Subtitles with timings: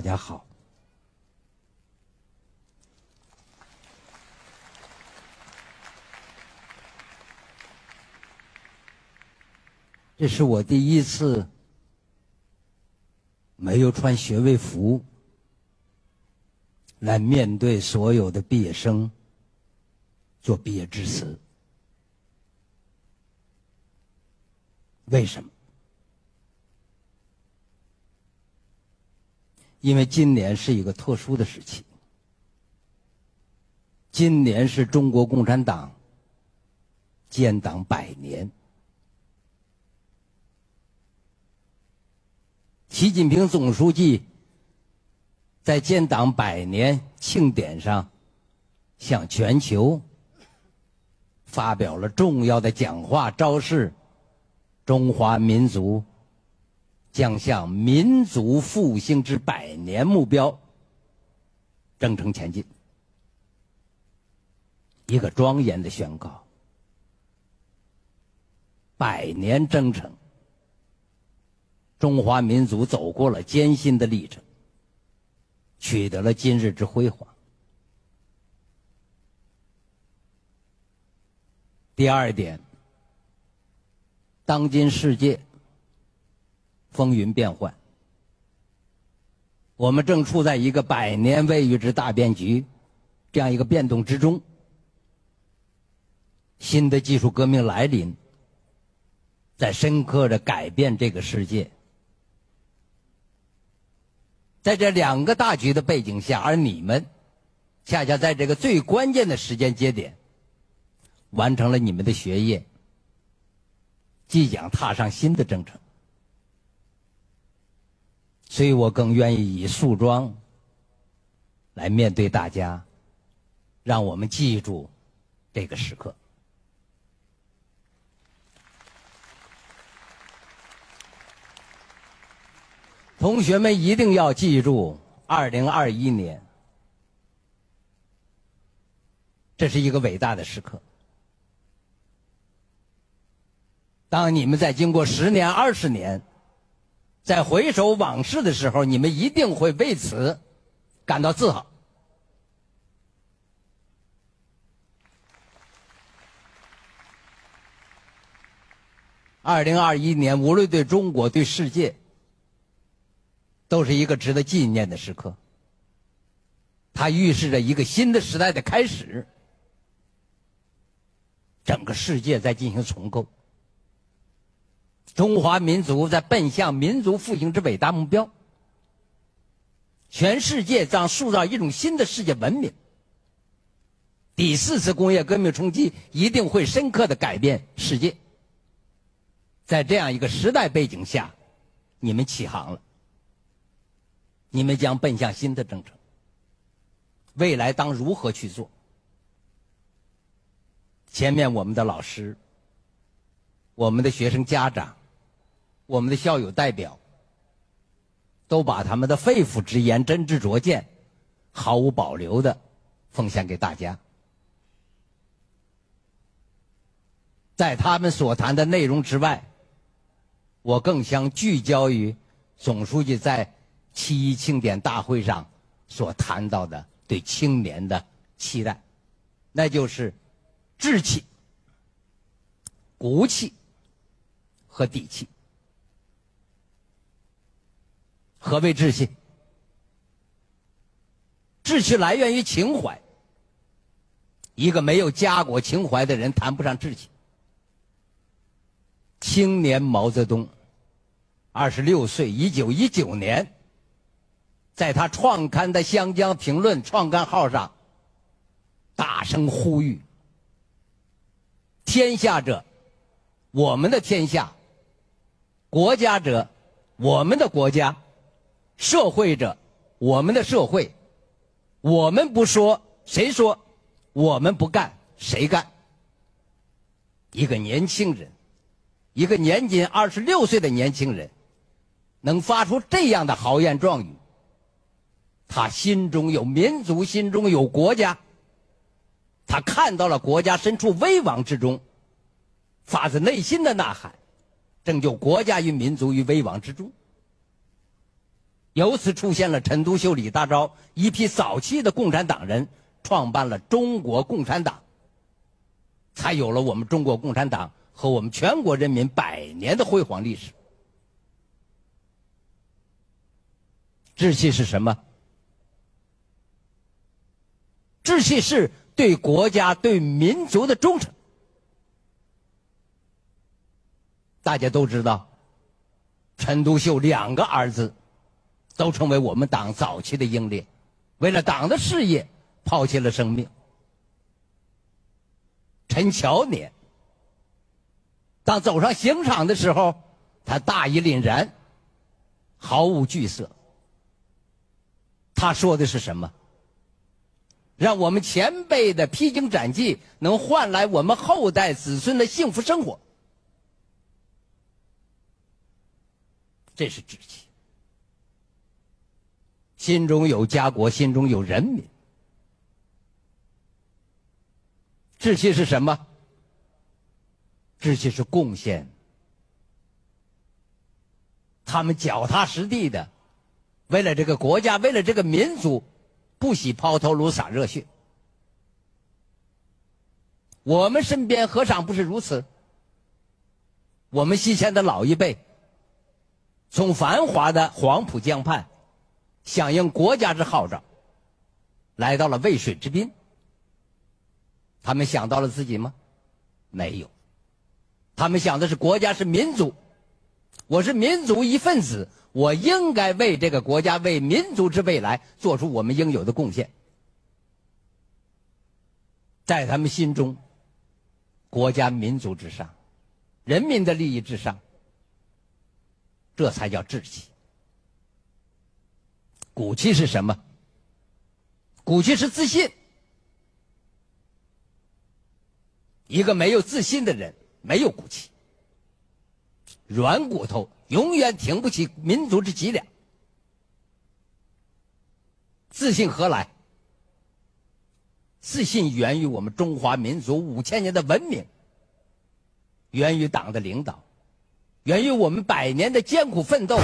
[0.00, 0.46] 大家好。
[10.16, 11.46] 这是我第一次
[13.56, 15.04] 没有穿学位服
[17.00, 19.10] 来面对所有的毕业生
[20.40, 21.38] 做毕业致辞。
[25.08, 25.50] 为什么？
[29.80, 31.84] 因为今年是一个特殊的时期，
[34.12, 35.92] 今年是中国共产党
[37.28, 38.50] 建党百年。
[42.88, 44.22] 习近平总书记
[45.62, 48.10] 在建党百年庆典上，
[48.98, 50.02] 向全球
[51.44, 53.94] 发表了重要的讲话，昭示
[54.84, 56.04] 中华民族
[57.12, 60.60] 将向民族复兴之百年目标
[61.98, 62.64] 征程前进。
[65.06, 66.44] 一个庄严的宣告：
[68.96, 70.12] 百年征程。
[71.98, 74.42] 中华民族走过了艰辛的历程，
[75.78, 77.28] 取得了今日之辉煌。
[81.94, 82.58] 第二点，
[84.46, 85.38] 当今世界
[86.90, 87.74] 风云变幻，
[89.76, 92.64] 我们正处在一个百年未遇之大变局
[93.32, 94.42] 这样一个变动之中，
[96.58, 98.16] 新的技术革命来临，
[99.56, 101.70] 在深刻的改变这个世界。
[104.62, 107.06] 在这两个大局的背景下，而你们
[107.84, 110.18] 恰恰在这个最关键的时间节点，
[111.30, 112.66] 完成了你们的学业，
[114.28, 115.80] 即将踏上新的征程。
[118.50, 120.34] 所以我更愿意以素装
[121.74, 122.84] 来面对大家，
[123.84, 124.90] 让我们记住
[125.52, 126.12] 这个时刻。
[133.20, 136.44] 同学们一定要记住，二零二一年，
[139.56, 140.82] 这是一个伟大的时刻。
[144.08, 146.20] 当你们在经过十年、二十年，
[147.22, 150.40] 在回首往事的时候，你们一定会为此
[151.04, 151.66] 感到自豪。
[159.42, 161.96] 二零二一年，无论对中国、对世界，
[163.68, 165.34] 都是一个值得纪念的时刻，
[166.92, 169.26] 它预示着一个新的时代的开始。
[171.64, 173.26] 整个世界在进行重构，
[175.14, 178.30] 中华民族在奔向民族复兴之伟大目标，
[180.08, 182.72] 全世界将塑造一种新的世界文明。
[184.36, 188.16] 第四次工业革命冲击一定会深刻的改变世界。
[189.66, 191.34] 在这样一个时代背景下，
[191.98, 192.80] 你们起航了。
[194.48, 195.94] 你们将奔向新的征程，
[197.34, 198.70] 未来当如何去做？
[201.12, 202.36] 前面我们的老师、
[203.74, 204.96] 我们的学生家长、
[205.90, 206.96] 我们的校友代表，
[208.46, 210.86] 都把他们的肺腑之言、真知灼见，
[211.50, 212.60] 毫无保留的
[213.10, 213.98] 奉献给大家。
[217.56, 219.44] 在他们所谈的内容之外，
[220.62, 222.14] 我更想聚焦于
[222.56, 223.52] 总书记在。
[223.92, 225.44] 七一庆典大会上
[225.88, 228.06] 所谈到的对青年的
[228.38, 228.80] 期待，
[229.50, 230.14] 那就是
[230.78, 231.24] 志气、
[232.96, 233.52] 骨气
[234.68, 235.26] 和底气。
[238.40, 239.08] 何谓志气？
[241.62, 243.00] 志气来源于情怀。
[244.54, 247.08] 一个没有家国情怀的人谈不上志气。
[249.20, 250.48] 青年毛泽东，
[251.52, 253.54] 二十六岁，一九一九年。
[254.74, 257.72] 在他创刊的《湘江评论》创刊号上，
[258.96, 260.00] 大声呼吁
[261.84, 262.64] ：“天下者，
[263.50, 264.54] 我们的天下；
[265.68, 266.48] 国家者，
[266.96, 267.94] 我们的国家；
[268.80, 269.58] 社会者，
[269.98, 270.94] 我们的社会。
[271.82, 273.58] 我们不说，谁说？
[274.14, 275.70] 我们不干，谁干？”
[277.32, 278.32] 一个年轻人，
[279.12, 281.28] 一个年仅二十六岁的年轻人，
[282.22, 284.16] 能发出这样的豪言壮语。
[285.46, 288.18] 他心中有民族，心中有国家。
[289.46, 291.80] 他看到了国家身处危亡之中，
[292.84, 294.14] 发自内心的呐喊，
[294.84, 296.90] 拯救国家与民族于危亡之中。
[298.80, 302.66] 由此出现了陈独秀、李大钊一批早期的共产党人，
[303.02, 304.82] 创办了中国共产党，
[306.14, 310.52] 才有了我们中国共产党和我们全国人民百年的辉煌历史。
[314.16, 314.96] 志气是什么？
[318.02, 321.12] 志气是对国家、对民族的忠诚。
[324.42, 325.28] 大家都知道，
[326.38, 327.94] 陈独秀两个儿子
[328.80, 330.66] 都成为我们党早期的英烈，
[331.18, 332.26] 为了党的事业
[332.64, 333.46] 抛弃了生命。
[335.86, 336.72] 陈乔年
[338.42, 340.00] 当走上刑场的时候，
[340.46, 341.52] 他大义凛然，
[342.56, 343.50] 毫无惧色。
[345.34, 346.32] 他说的是什么？
[347.76, 352.98] 让我们前辈的披荆斩棘能换来我们后代子孙的幸福生活，
[356.74, 357.49] 这是志气。
[359.80, 361.82] 心中有家国，心中有人民。
[365.18, 366.06] 志气是什么？
[367.78, 368.90] 志气是贡献。
[371.64, 373.08] 他们脚踏实地的。
[373.86, 375.82] 为了这个国家，为了这个民族，
[376.38, 377.86] 不惜抛头颅洒热血。
[380.62, 382.44] 我们身边何尝不是如此？
[384.10, 385.42] 我们西迁的老一辈，
[386.68, 388.68] 从繁华的黄浦江畔，
[389.44, 390.82] 响应国家之号召，
[391.96, 393.10] 来到了渭水之滨。
[394.82, 395.94] 他们想到了自己吗？
[396.70, 397.10] 没有。
[398.16, 399.74] 他们想的是国家是民族，
[400.66, 402.08] 我是民族一份子。
[402.32, 406.70] 我应该为这个国家、为民族之未来做出我们应有的贡献。
[409.44, 410.36] 在他们心中，
[411.48, 412.72] 国家、民族之上，
[413.42, 414.60] 人民的利益至上，
[416.36, 417.29] 这才叫志气。
[419.60, 420.42] 骨气是什么？
[421.84, 422.70] 骨气是自信。
[426.06, 428.30] 一个没有自信的人，没有骨气，
[429.86, 430.70] 软骨头。
[430.88, 432.86] 永远挺不起民族之脊梁，
[435.68, 436.48] 自信何来？
[438.40, 441.44] 自信源于我们中华民族五千年的文明，
[442.92, 444.02] 源于党的领导，
[444.84, 446.80] 源于我们百年的艰苦奋斗。